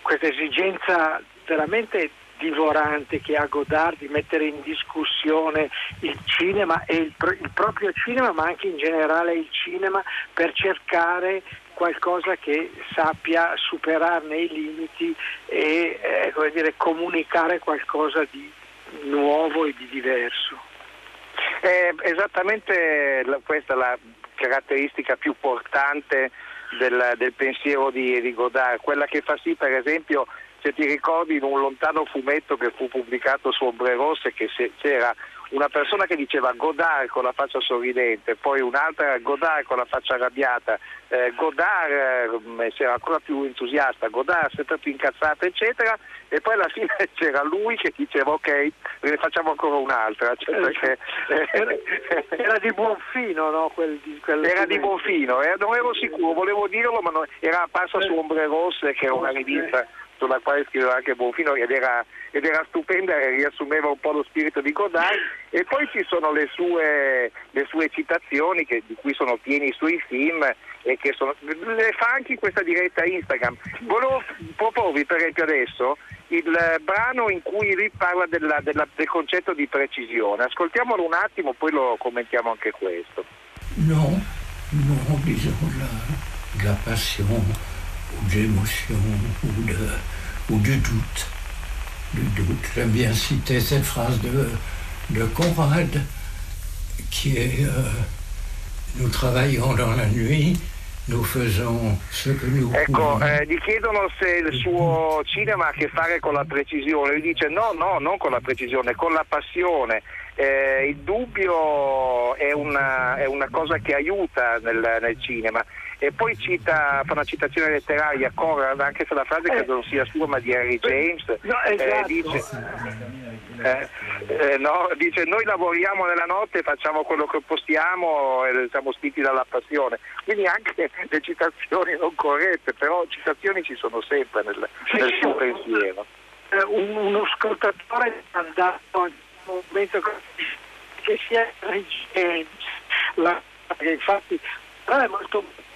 [0.02, 5.68] questa esigenza veramente divorante che ha Godard di mettere in discussione
[6.00, 10.52] il cinema e il, pro- il proprio cinema ma anche in generale il cinema per
[10.52, 11.42] cercare
[11.74, 15.14] qualcosa che sappia superarne i limiti
[15.46, 18.50] e eh, dire, comunicare qualcosa di
[19.04, 20.58] nuovo e di diverso.
[21.60, 23.98] È esattamente questa la
[24.34, 26.30] caratteristica più portante
[26.78, 30.26] del, del pensiero di, di Godard, quella che fa sì per esempio
[30.60, 34.72] se ti ricordi in un lontano fumetto che fu pubblicato su Ombre Rosse che se-
[34.78, 35.14] c'era
[35.50, 40.14] una persona che diceva Godard con la faccia sorridente, poi un'altra Godard con la faccia
[40.14, 45.96] arrabbiata, eh, Godard eh, era ancora più entusiasta, Godard sempre più incazzato eccetera
[46.28, 50.34] e poi alla fine c'era lui che diceva ok ne facciamo ancora un'altra.
[50.36, 50.98] Cioè, perché,
[51.52, 51.76] Era,
[52.30, 53.70] era di buon fino, no?
[53.74, 58.00] Quel, quel era di Bonfino, eh, non ero sicuro, volevo dirlo, ma non- era apparsa
[58.00, 59.86] su Ombre Rosse, che è una rivista
[60.16, 64.24] sulla quale scriveva anche Bonfino ed era, ed era stupenda e riassumeva un po' lo
[64.24, 65.16] spirito di Godard
[65.50, 69.74] e poi ci sono le sue, le sue citazioni che, di cui sono pieni i
[69.76, 70.44] suoi film
[70.82, 73.56] e che sono, le fa anche in questa diretta Instagram.
[73.80, 74.22] Volevo
[74.56, 75.96] proporvi per esempio adesso
[76.28, 80.44] il brano in cui lui parla della, della, del concetto di precisione.
[80.44, 83.24] Ascoltiamolo un attimo, poi lo commentiamo anche questo.
[83.74, 84.22] Non,
[84.70, 85.86] non, disons la,
[86.58, 88.96] de la passion ou de l'émotion
[89.66, 89.76] de,
[90.50, 91.26] ou du doute.
[92.12, 92.70] Du doute.
[92.74, 94.48] J'aime bien citer cette phrase de,
[95.10, 96.00] de Conrad
[97.10, 97.90] qui est euh,
[98.96, 100.58] Nous travaillons dans la nuit,
[101.08, 105.72] nous faisons ce que nous Ecco, eh, gli chiedono se il suo cinema ha a
[105.72, 109.24] che fare con la precisione, lui dice no, no, non con la precisione, con la
[109.28, 110.02] passione.
[110.34, 115.64] Eh, il dubbio è una, è una, cosa che aiuta nel, nel cinema
[115.98, 120.04] e poi cita, fa una citazione letteraria, Conrad, anche se la frase credo non sia
[120.04, 122.06] sua ma di Harry James, no, eh, esatto.
[122.06, 122.44] dice,
[123.62, 123.88] eh,
[124.28, 129.44] eh, no, dice noi lavoriamo nella notte, facciamo quello che possiamo e siamo spinti dalla
[129.48, 130.72] passione, quindi anche
[131.08, 136.06] le citazioni non corrette, però citazioni ci sono sempre nel, nel suo pensiero.
[136.50, 139.12] Eh, un, uno ascoltatore è andato in
[139.46, 140.00] un momento
[141.02, 141.50] che sia
[142.12, 142.46] James,
[143.14, 143.42] la,
[143.80, 144.38] infatti
[144.88, 145.67] però è molto eh, eh,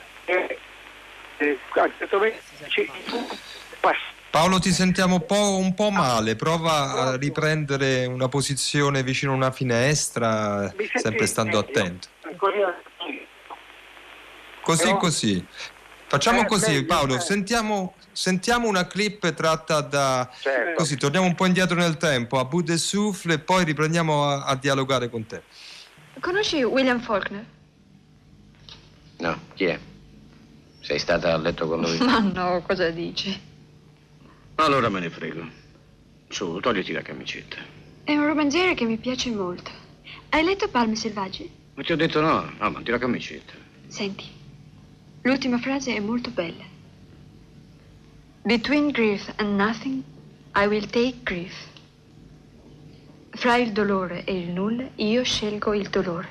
[4.30, 9.34] Paolo ti sentiamo un po', un po', male, prova a riprendere una posizione vicino a
[9.34, 12.08] una finestra, sempre stando attento.
[14.62, 15.46] Così, così.
[16.06, 20.30] Facciamo così Paolo, sentiamo, sentiamo una clip tratta da...
[20.38, 20.74] Certo.
[20.76, 24.44] Così, torniamo un po' indietro nel tempo, a Bout de Souffle e poi riprendiamo a,
[24.44, 25.42] a dialogare con te.
[26.20, 27.44] Conosci William Faulkner?
[29.18, 29.78] No, chi è?
[30.82, 31.96] Sei stata a letto con lui?
[32.04, 33.40] Ma no, cosa dici?
[34.56, 35.46] Allora me ne frego.
[36.28, 37.56] Su, togliti la camicetta.
[38.02, 39.70] È un romanziere che mi piace molto.
[40.30, 41.48] Hai letto Palme selvagge?
[41.74, 43.52] Ma ti ho detto no, no, manti la camicetta.
[43.86, 44.24] Senti,
[45.22, 46.64] l'ultima frase è molto bella.
[48.42, 50.02] Between grief and nothing,
[50.56, 51.54] I will take grief.
[53.30, 56.28] Fra il dolore e il nulla, io scelgo il dolore.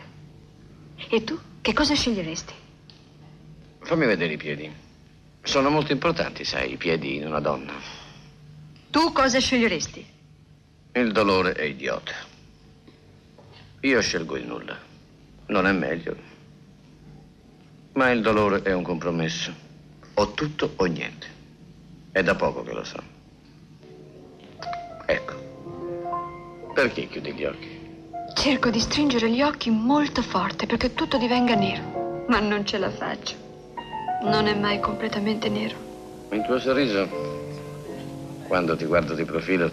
[1.10, 2.54] E tu, che cosa sceglieresti?
[3.92, 4.74] Fammi vedere i piedi.
[5.44, 7.74] Sono molto importanti, sai, i piedi in una donna.
[8.90, 10.06] Tu cosa sceglieresti?
[10.94, 12.14] Il dolore è idiota.
[13.82, 14.80] Io scelgo il nulla.
[15.48, 16.16] Non è meglio.
[17.96, 19.54] Ma il dolore è un compromesso.
[20.14, 21.28] O tutto o niente.
[22.14, 23.04] È da poco che lo so.
[25.06, 26.72] Ecco.
[26.74, 27.80] Perché chiudi gli occhi?
[28.36, 32.90] Cerco di stringere gli occhi molto forte perché tutto divenga nero, ma non ce la
[32.90, 33.41] faccio.
[34.22, 35.76] Non è mai completamente nero.
[36.30, 37.08] Il tuo sorriso,
[38.48, 39.70] quando ti guardo di profilo,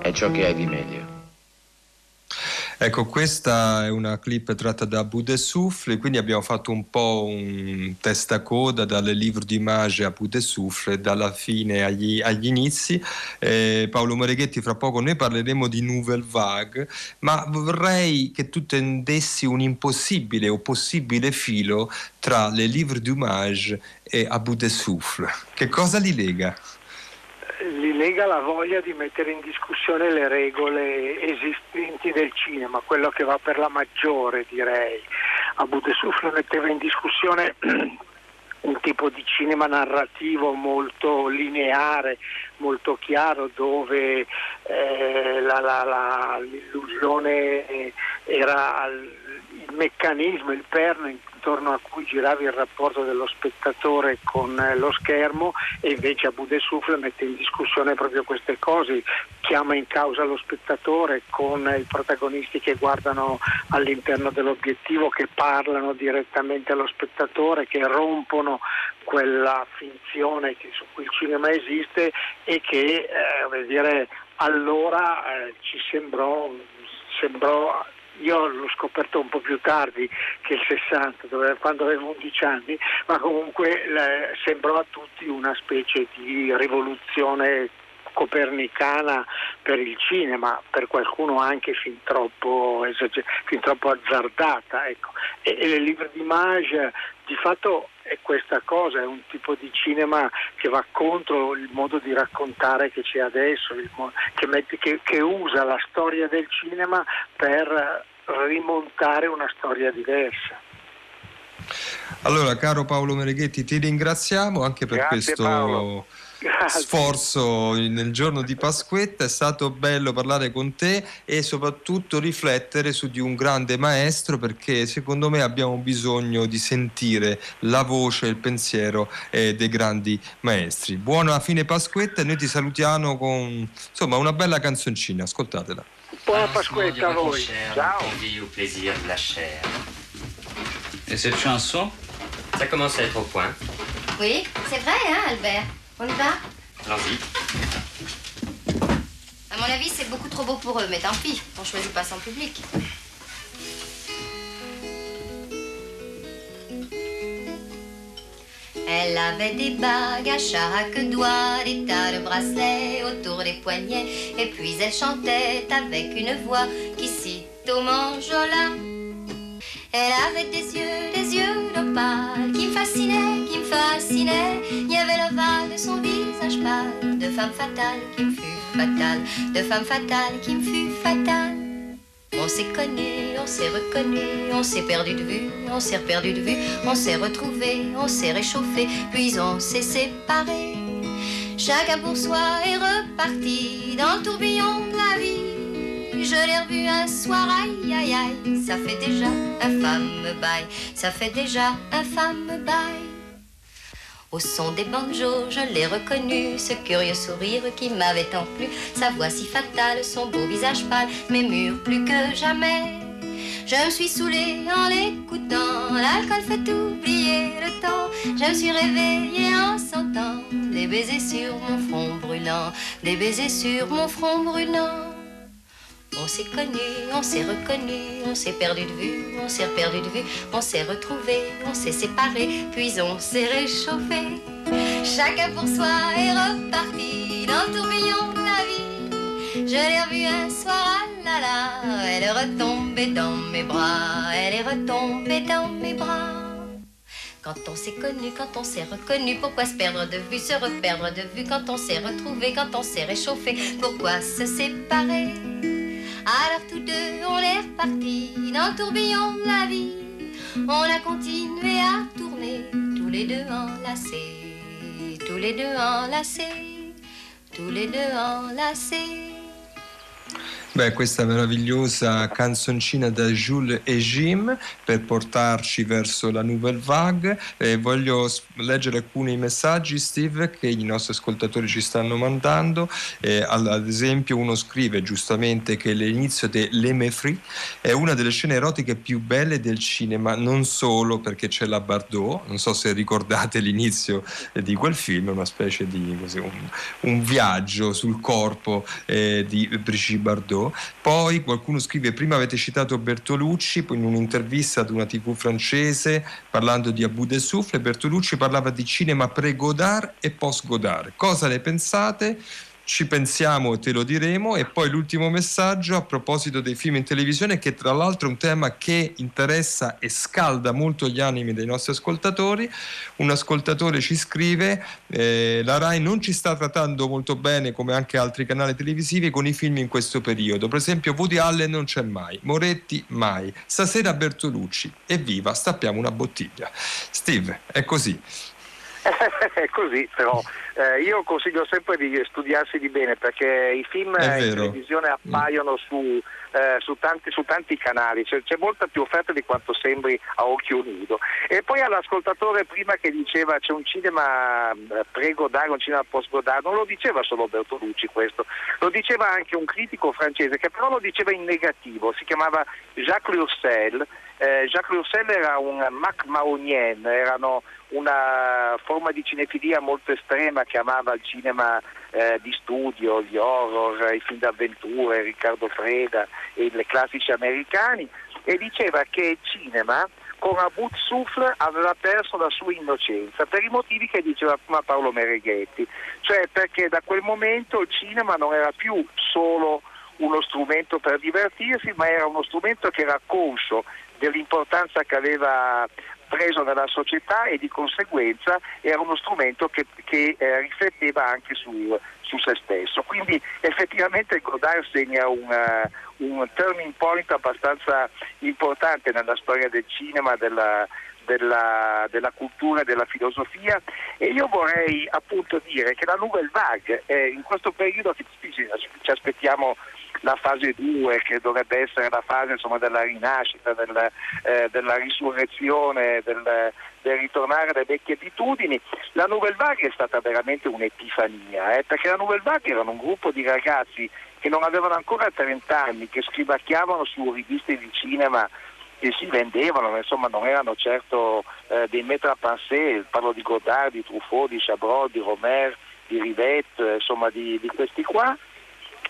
[0.00, 1.13] è ciò che hai di meglio.
[2.84, 7.24] Ecco, questa è una clip tratta da Bout de Souffle, quindi abbiamo fatto un po'
[7.26, 13.02] un testacoda dal livro di Mage a Bout de Souffle, dalla fine agli, agli inizi.
[13.38, 16.86] Eh, Paolo Moreghetti, fra poco noi parleremo di Nouvelle Vague,
[17.20, 23.16] ma vorrei che tu tendessi un impossibile o possibile filo tra le livre du
[24.02, 25.28] e a Souffle.
[25.54, 26.54] Che cosa li lega?
[27.70, 33.24] Li lega la voglia di mettere in discussione le regole esistenti del cinema, quello che
[33.24, 35.00] va per la maggiore direi.
[35.56, 37.54] Abu de Souffle metteva in discussione
[38.60, 42.18] un tipo di cinema narrativo molto lineare,
[42.58, 44.26] molto chiaro, dove
[44.62, 47.92] eh, la, la, la, l'illusione
[48.24, 51.08] era il meccanismo, il perno
[51.44, 56.46] intorno a cui girava il rapporto dello spettatore con eh, lo schermo e invece Abu
[56.46, 59.02] de Souffle mette in discussione proprio queste cose,
[59.42, 63.38] chiama in causa lo spettatore con i protagonisti che guardano
[63.68, 68.60] all'interno dell'obiettivo, che parlano direttamente allo spettatore, che rompono
[69.04, 72.10] quella finzione che, su cui il cinema esiste
[72.44, 76.50] e che eh, dire, allora eh, ci sembrò,
[77.20, 77.84] sembrò
[78.20, 80.08] io l'ho scoperto un po' più tardi
[80.42, 85.54] che il 60, dove, quando avevo 11 anni, ma comunque le, sembrò a tutti una
[85.54, 87.68] specie di rivoluzione
[88.12, 89.26] copernicana
[89.60, 92.86] per il cinema, per qualcuno anche fin troppo,
[93.44, 94.86] fin troppo azzardata.
[94.86, 95.10] Ecco.
[95.42, 96.92] E, e le livre d'image
[97.26, 101.98] di fatto è questa cosa, è un tipo di cinema che va contro il modo
[101.98, 107.04] di raccontare che c'è adesso, mo- che, mette, che, che usa la storia del cinema
[107.34, 108.04] per
[108.46, 110.60] rimontare una storia diversa.
[112.22, 116.06] Allora, caro Paolo Mereghetti, ti ringraziamo anche per Grazie, questo Paolo.
[116.44, 116.80] Grazie.
[116.82, 119.24] sforzo nel giorno di Pasquetta.
[119.24, 124.84] È stato bello parlare con te e soprattutto riflettere su di un grande maestro perché
[124.84, 130.96] secondo me abbiamo bisogno di sentire la voce e il pensiero eh, dei grandi maestri.
[130.96, 135.22] Buona fine Pasquetta e noi ti salutiamo con insomma una bella canzoncina.
[135.22, 135.82] Ascoltatela.
[136.24, 137.42] Buona Pasquetta a voi.
[137.72, 138.02] Ciao.
[141.06, 141.90] Et cette chanson
[142.58, 143.52] Ça commence à être au point.
[144.20, 145.64] Oui, c'est vrai, hein, Albert
[146.00, 146.34] On y va
[146.86, 147.18] Allons-y.
[149.50, 152.02] À mon avis, c'est beaucoup trop beau pour eux, mais tant pis, on choisit pas
[152.02, 152.60] son public.
[158.88, 164.46] Elle avait des bagues à chaque doigt, des tas de bracelets autour des poignets, et
[164.46, 166.66] puis elle chantait avec une voix
[166.98, 168.93] qui cite au manjola.
[169.96, 174.60] Elle avait des yeux, des yeux d'opale qui me fascinaient, qui me fascinaient.
[174.68, 179.20] Il y avait l'ovale de son visage pâle, de femme fatale qui me fut fatale,
[179.54, 181.54] de femme fatale qui me fut fatale.
[182.42, 184.18] On s'est connu, on s'est reconnu,
[184.52, 188.32] on s'est perdu de vue, on s'est perdu de vue, on s'est retrouvé, on s'est
[188.32, 190.74] réchauffé, puis on s'est séparés.
[191.56, 195.43] Chacun pour soi est reparti dans le tourbillon de la vie.
[196.24, 199.26] Je l'ai revu un soir, aïe aïe aïe, ça fait déjà
[199.60, 200.64] un femme bail,
[200.94, 203.04] ça fait déjà un femme bail.
[204.32, 209.10] Au son des banjos, je l'ai reconnu, ce curieux sourire qui m'avait tant plu, sa
[209.10, 212.84] voix si fatale, son beau visage pâle, mes murs plus que jamais.
[213.66, 218.08] Je me suis saoulée en l'écoutant, l'alcool fait oublier le temps.
[218.24, 220.36] Je me suis réveillée en sentant
[220.72, 222.72] des baisers sur mon front brûlant,
[223.02, 225.13] des baisers sur mon front brûlant.
[226.16, 226.78] On s'est connu,
[227.12, 230.84] on s'est reconnu, on s'est perdu de vue, on s'est perdu de vue, on s'est
[230.84, 234.40] retrouvé, on s'est séparé, puis on s'est réchauffé.
[235.04, 235.86] Chacun pour soi
[236.16, 239.66] est reparti dans le tourbillon de la vie.
[239.66, 244.54] Je l'ai revue un soir, ah là là, elle est retombée dans mes bras, elle
[244.54, 246.30] est retombée dans mes bras.
[247.42, 251.12] Quand on s'est connu, quand on s'est reconnu, pourquoi se perdre de vue, se reperdre
[251.12, 255.73] de vue, quand on s'est retrouvé, quand on s'est réchauffé, pourquoi se séparer
[256.26, 259.92] alors tous deux, on est repartis dans le tourbillon de la vie.
[260.56, 264.56] On a continué à tourner, tous les deux enlacés,
[265.26, 266.92] tous les deux enlacés,
[267.52, 269.33] tous les deux enlacés.
[270.76, 277.38] Beh, questa meravigliosa canzoncina da Jules e Jim per portarci verso la Nouvelle Vague.
[277.58, 282.90] Eh, voglio leggere alcuni messaggi, Steve, che i nostri ascoltatori ci stanno mandando.
[283.20, 287.38] Eh, ad esempio, uno scrive giustamente che l'inizio di Le Free
[287.80, 292.48] è una delle scene erotiche più belle del cinema, non solo perché c'è la Bardot,
[292.48, 296.50] non so se ricordate l'inizio di quel film, una specie di così, un,
[297.02, 300.62] un viaggio sul corpo eh, di Brigitte Bardot.
[301.02, 306.90] Poi qualcuno scrive: Prima avete citato Bertolucci, poi in un'intervista ad una TV francese parlando
[306.90, 311.12] di Abu de Souffle, Bertolucci parlava di cinema pre-Godard e post-Godard.
[311.16, 312.38] Cosa ne pensate?
[312.86, 314.56] Ci pensiamo e te lo diremo.
[314.56, 318.36] E poi l'ultimo messaggio a proposito dei film in televisione, che tra l'altro è un
[318.36, 322.70] tema che interessa e scalda molto gli animi dei nostri ascoltatori.
[323.16, 328.18] Un ascoltatore ci scrive: eh, La Rai non ci sta trattando molto bene, come anche
[328.18, 330.68] altri canali televisivi, con i film in questo periodo.
[330.68, 333.52] Per esempio, Woody Allen non c'è mai, Moretti mai.
[333.66, 334.92] Stasera Bertolucci.
[335.06, 336.70] Evviva, stappiamo una bottiglia.
[336.74, 338.20] Steve, è così.
[339.54, 340.40] È così, però
[340.74, 346.20] eh, io consiglio sempre di studiarsi di bene perché i film in televisione appaiono su,
[346.52, 350.46] eh, su tanti, su tanti canali, c'è, c'è molta più offerta di quanto sembri a
[350.46, 351.18] occhio nudo.
[351.48, 356.74] E poi all'ascoltatore prima che diceva c'è un cinema eh, pre-Godard, un cinema post-Godard, non
[356.74, 358.46] lo diceva solo Bertolucci questo,
[358.80, 363.36] lo diceva anche un critico francese che però lo diceva in negativo, si chiamava Jacques
[363.36, 364.06] Lurcel.
[364.44, 370.76] Eh, Jacques Lurcel era un Mac Maonien, erano una forma di cinefilia molto estrema che
[370.76, 371.80] amava il cinema
[372.10, 378.06] eh, di studio, gli horror, i film d'avventure, Riccardo Freda e i classici americani
[378.44, 380.06] e diceva che il cinema
[380.38, 385.10] con Abu Souffle aveva perso la sua innocenza per i motivi che diceva prima Paolo
[385.10, 385.88] Mereghetti,
[386.20, 389.80] cioè perché da quel momento il cinema non era più solo
[390.16, 393.84] uno strumento per divertirsi, ma era uno strumento che era conscio
[394.18, 395.86] dell'importanza che aveva
[396.28, 401.96] preso nella società e di conseguenza era uno strumento che, che, eh, rifletteva anche su,
[402.22, 403.02] su, se stesso.
[403.02, 405.88] Quindi effettivamente Godard segna una,
[406.18, 408.08] un turning point abbastanza
[408.40, 410.86] importante nella storia del cinema, della,
[411.24, 413.80] della, della, cultura e della filosofia
[414.18, 419.76] e io vorrei appunto dire che la Nouvelle Vague eh, in questo periodo ci aspettiamo
[420.24, 424.10] la fase 2 che dovrebbe essere la fase insomma, della rinascita, del,
[424.42, 426.72] eh, della risurrezione, del,
[427.02, 428.80] del, ritornare alle vecchie abitudini.
[429.12, 433.30] La Nouvelle Vague è stata veramente un'epifania, eh, perché la Nouvelle Vague erano un gruppo
[433.30, 434.08] di ragazzi
[434.40, 438.48] che non avevano ancora 30 anni, che scrivacchiavano su riviste di cinema
[438.98, 443.42] che si vendevano, ma insomma non erano certo eh, dei maître à penser, parlo di
[443.42, 445.76] Godard, di Truffaut, di Chabrol, di Romer,
[446.06, 448.36] di Rivette, insomma di, di questi qua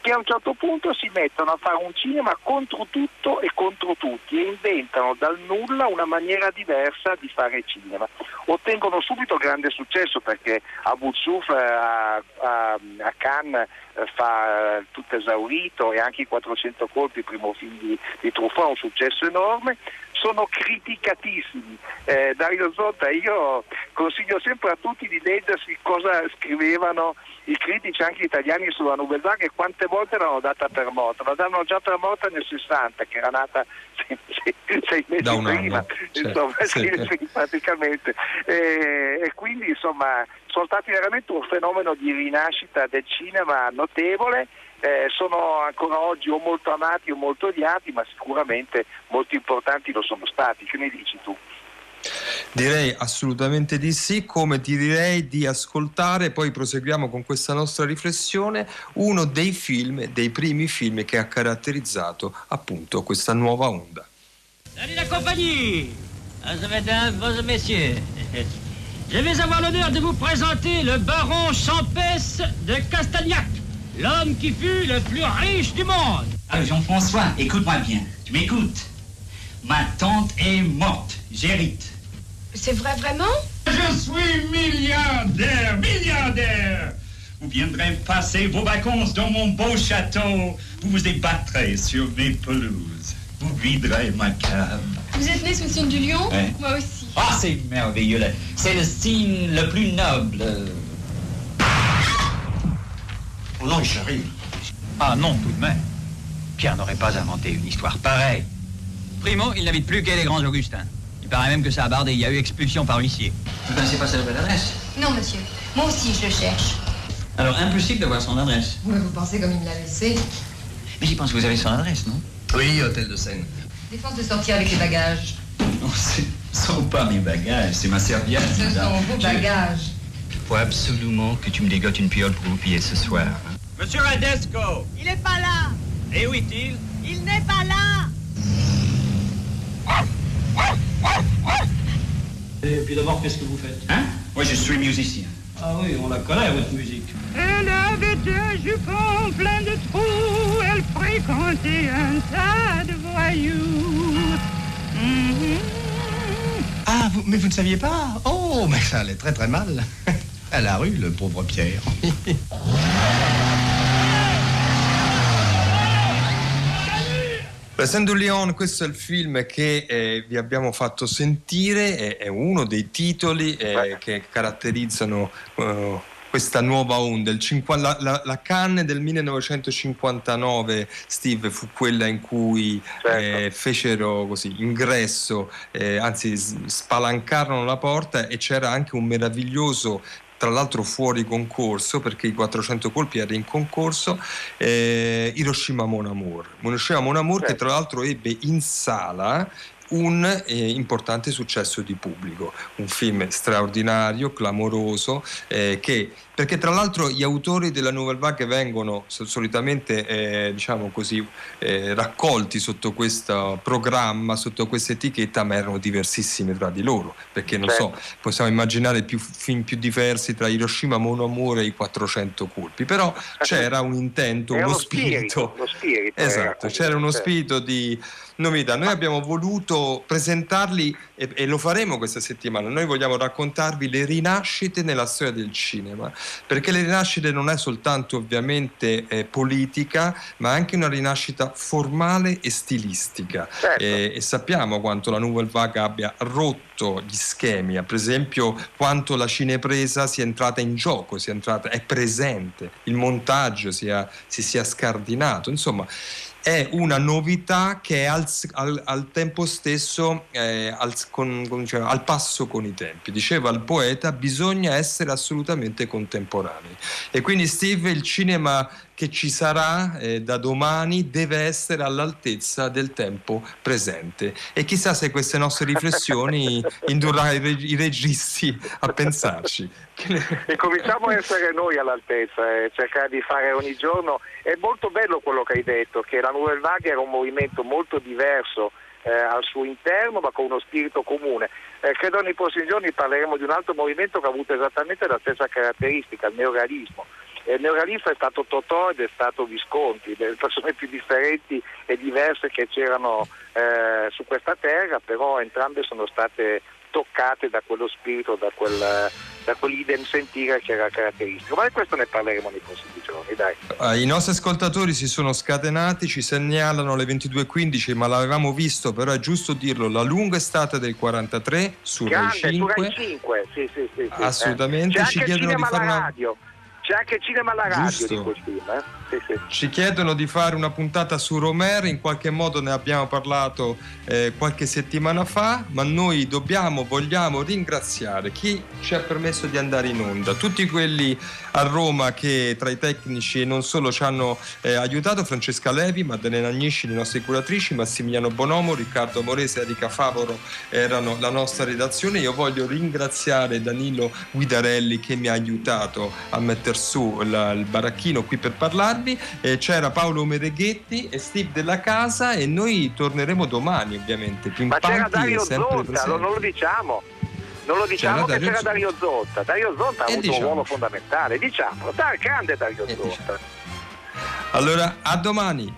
[0.04, 3.94] che a un certo punto si mettono a fare un cinema contro tutto e contro
[3.96, 8.06] tutti e inventano dal nulla una maniera diversa di fare cinema.
[8.44, 13.68] Ottengono subito grande successo perché Abu Suf eh, a, a, a Cannes eh,
[14.14, 18.76] fa eh, tutto esaurito e anche i 400 colpi, primo film di, di Truffaut, un
[18.76, 19.76] successo enorme
[20.24, 21.76] sono criticatissimi.
[22.04, 27.14] Eh, Dario Zotta, io consiglio sempre a tutti di leggersi cosa scrivevano
[27.44, 31.24] i critici anche italiani sulla Nouvelle Vague e quante volte l'hanno data per morta.
[31.26, 33.66] La danno già per morta nel 60, che era nata
[34.88, 38.14] sei, mesi prima, certo, insomma, sì, sì, praticamente.
[38.44, 44.48] E, e quindi insomma sono stati veramente un fenomeno di rinascita del cinema notevole.
[44.80, 50.02] Eh, sono ancora oggi o molto amati o molto odiati, ma sicuramente molto importanti lo
[50.02, 50.66] sono stati.
[50.66, 51.34] Che ne dici tu?
[52.52, 58.66] Direi assolutamente di sì, come ti direi di ascoltare, poi proseguiamo con questa nostra riflessione,
[58.94, 64.06] uno dei film, dei primi film che ha caratterizzato appunto questa nuova onda.
[64.74, 65.92] Salut la compagnie
[66.68, 68.00] Mesdames, messieurs
[69.10, 73.46] Je vais avoir l'honneur de vous présenter le baron Champès de Castagnac,
[73.98, 76.26] l'homme qui fut le plus riche du monde.
[76.48, 78.00] Ah, Jean-François, écoute-moi bien.
[78.24, 78.86] Tu m'écoutes
[79.64, 81.16] Ma tante est morte.
[81.32, 81.93] J'hérite.
[82.54, 83.24] C'est vrai vraiment?
[83.66, 86.92] Je suis milliardaire, milliardaire
[87.40, 90.56] Vous viendrez passer vos vacances dans mon beau château.
[90.82, 93.14] Vous vous ébattrez sur mes pelouses.
[93.40, 94.80] Vous viderez ma cave.
[95.14, 96.30] Vous êtes né sous le signe du lion?
[96.60, 97.06] Moi aussi.
[97.16, 98.18] Ah, c'est merveilleux.
[98.18, 98.28] là.
[98.56, 100.44] C'est le signe le plus noble.
[103.60, 104.22] Oh non, chérie.
[105.00, 105.80] Ah non, tout de même.
[106.56, 108.44] Pierre n'aurait pas inventé une histoire pareille.
[109.20, 110.84] Primo, il n'habite plus qu'à les Grands Augustins.
[111.34, 112.12] Il paraît même que ça a bardé.
[112.12, 113.32] Il y a eu expulsion par huissier.
[113.66, 114.72] Vous connaissez pas sa nouvelle adresse?
[115.02, 115.40] Non, monsieur.
[115.74, 116.76] Moi aussi, je le cherche.
[117.36, 118.76] Alors, impossible d'avoir son adresse.
[118.84, 120.14] Ouais, vous pensez comme il me l'a laissé
[121.00, 122.20] Mais j'y pense que vous avez son adresse, non?
[122.54, 123.42] Oui, hôtel de Seine.
[123.90, 125.34] Défense de sortir avec les bagages.
[125.58, 126.22] Non, ce
[126.52, 128.40] sont pas mes bagages, c'est ma serviette.
[128.56, 128.92] Ce madame.
[128.94, 129.90] sont vos Je- bagages.
[130.46, 133.24] Faut absolument que tu me dégotes une piole pour vous piller ce soir.
[133.26, 133.56] hein.
[133.80, 135.72] Monsieur Radesco Il est pas là
[136.12, 136.76] Et où est-il?
[137.04, 138.03] Il n'est pas là
[142.64, 144.04] Et puis d'abord, qu'est-ce que vous faites Hein
[144.34, 145.24] Moi, je suis musicien.
[145.62, 147.04] Ah oui, on la connaît, votre musique.
[147.36, 154.14] Elle avait un jupon plein de trous, elle fréquentait un tas de voyous.
[154.94, 155.58] Mhm.
[156.86, 159.84] Ah, vous- mais vous ne saviez pas Oh, mais ça allait très très mal.
[160.52, 161.82] À la rue, le pauvre Pierre.
[167.84, 172.64] Essendo Leon, questo è il film che eh, vi abbiamo fatto sentire, è, è uno
[172.64, 177.30] dei titoli eh, che caratterizzano eh, questa nuova onda.
[177.30, 184.26] Il cinqua- la, la- la Cannes del 1959, Steve, fu quella in cui eh, fecero
[184.26, 190.02] così ingresso, eh, anzi s- spalancarono la porta e c'era anche un meraviglioso
[190.44, 194.20] tra l'altro fuori concorso perché i 400 colpi era in concorso
[194.58, 196.46] eh, Hiroshima Mon Amour.
[196.60, 199.48] Hiroshima Mon Amour che tra l'altro ebbe in sala
[199.90, 207.08] un eh, importante successo di pubblico, un film straordinario, clamoroso, eh, che, perché tra l'altro
[207.10, 211.24] gli autori della Nouvelle Vague vengono so- solitamente eh, diciamo così,
[211.58, 217.56] eh, raccolti sotto questo programma, sotto questa etichetta, ma erano diversissimi tra di loro, perché
[217.56, 222.46] non so, possiamo immaginare più film più diversi tra Hiroshima, Mon Amour e i 400
[222.46, 225.66] colpi, però c'era un intento, uno spirito, spirito.
[225.66, 227.30] spirito Esatto, c'era uno certo.
[227.30, 227.98] spirito di
[228.36, 228.76] novità.
[228.76, 232.68] Noi abbiamo voluto presentarli e, e lo faremo questa settimana.
[232.68, 236.12] Noi vogliamo raccontarvi le rinascite nella storia del cinema,
[236.46, 242.50] perché le rinascite non è soltanto ovviamente eh, politica, ma anche una rinascita formale e
[242.50, 243.48] stilistica.
[243.78, 249.26] Eh, e sappiamo quanto la Nouvelle Vague abbia rotto gli schemi, per esempio quanto la
[249.26, 255.50] cinepresa sia entrata in gioco, sia entrata, è presente, il montaggio sia, si sia scardinato,
[255.50, 255.86] insomma
[256.44, 261.80] è una novità che è al, al, al tempo stesso eh, al, con, con, cioè,
[261.80, 263.10] al, passo con i tempi.
[263.10, 266.76] Diceva il poeta, bisogna essere assolutamente contemporanei.
[267.10, 272.92] E quindi Steve, il cinema che ci sarà eh, da domani deve essere all'altezza del
[272.92, 274.34] tempo presente.
[274.52, 279.68] E chissà se queste nostre riflessioni indurrà i, reg- i registi a pensarci.
[280.46, 284.20] e cominciamo a essere noi all'altezza e eh, cercare di fare ogni giorno.
[284.42, 287.98] È molto bello quello che hai detto, che la Nouvelle Vague era un movimento molto
[287.98, 288.72] diverso
[289.02, 291.48] eh, al suo interno ma con uno spirito comune.
[291.80, 295.18] Eh, credo nei prossimi giorni parleremo di un altro movimento che ha avuto esattamente la
[295.20, 297.04] stessa caratteristica, il neorealismo.
[297.46, 302.48] Il neorealista è stato Totò ed è stato Visconti, le persone più differenti e diverse
[302.48, 306.62] che c'erano eh, su questa terra, però entrambe sono state
[306.94, 311.56] toccate da quello spirito, da, quel, da quell'idem sentire che era caratteristico.
[311.56, 313.54] Ma di questo ne parleremo nei prossimi giorni, dai.
[313.78, 319.10] Ah, I nostri ascoltatori si sono scatenati, ci segnalano le 22.15, ma l'avevamo visto, però
[319.10, 322.74] è giusto dirlo, la lunga estate del 43 su Grande, Rai 5.
[322.74, 325.04] Su Rai 5, sì, sì, sì, sì, Assolutamente, eh.
[325.06, 325.98] ci chiedono di fare una...
[325.98, 326.36] radio.
[326.84, 328.14] C'è anche il cinema alla radio Giusto.
[328.14, 328.82] di quel film, eh?
[329.48, 333.76] Ci chiedono di fare una puntata su Romer, in qualche modo ne abbiamo parlato
[334.06, 339.88] eh, qualche settimana fa, ma noi dobbiamo, vogliamo ringraziare chi ci ha permesso di andare
[339.88, 341.16] in onda, tutti quelli
[341.52, 346.02] a Roma che tra i tecnici e non solo ci hanno eh, aiutato, Francesca Levi,
[346.02, 350.38] Maddalena Agnisci, le nostre curatrici, Massimiliano Bonomo, Riccardo Morese, Erika Favoro
[350.70, 352.18] erano la nostra redazione.
[352.18, 358.24] Io voglio ringraziare Danilo Guidarelli che mi ha aiutato a mettere su la- il baracchino
[358.24, 358.52] qui per
[358.94, 359.18] parlarvi.
[359.40, 364.48] Eh, c'era Paolo Mereghetti e Steve della Casa e noi torneremo domani ovviamente.
[364.64, 367.02] Ma c'era Pimpanti Dario e Zotta, non lo diciamo.
[367.66, 368.62] Non lo diciamo C'era che Dario c'era.
[368.62, 369.42] Dario Zotta.
[369.42, 370.36] Dario Zotta ha E avuto diciamo.
[370.36, 371.92] un ruolo fondamentale, diciamo.
[371.94, 373.38] Dai, grande Dario Zotta.
[374.50, 375.74] Allora, a domani.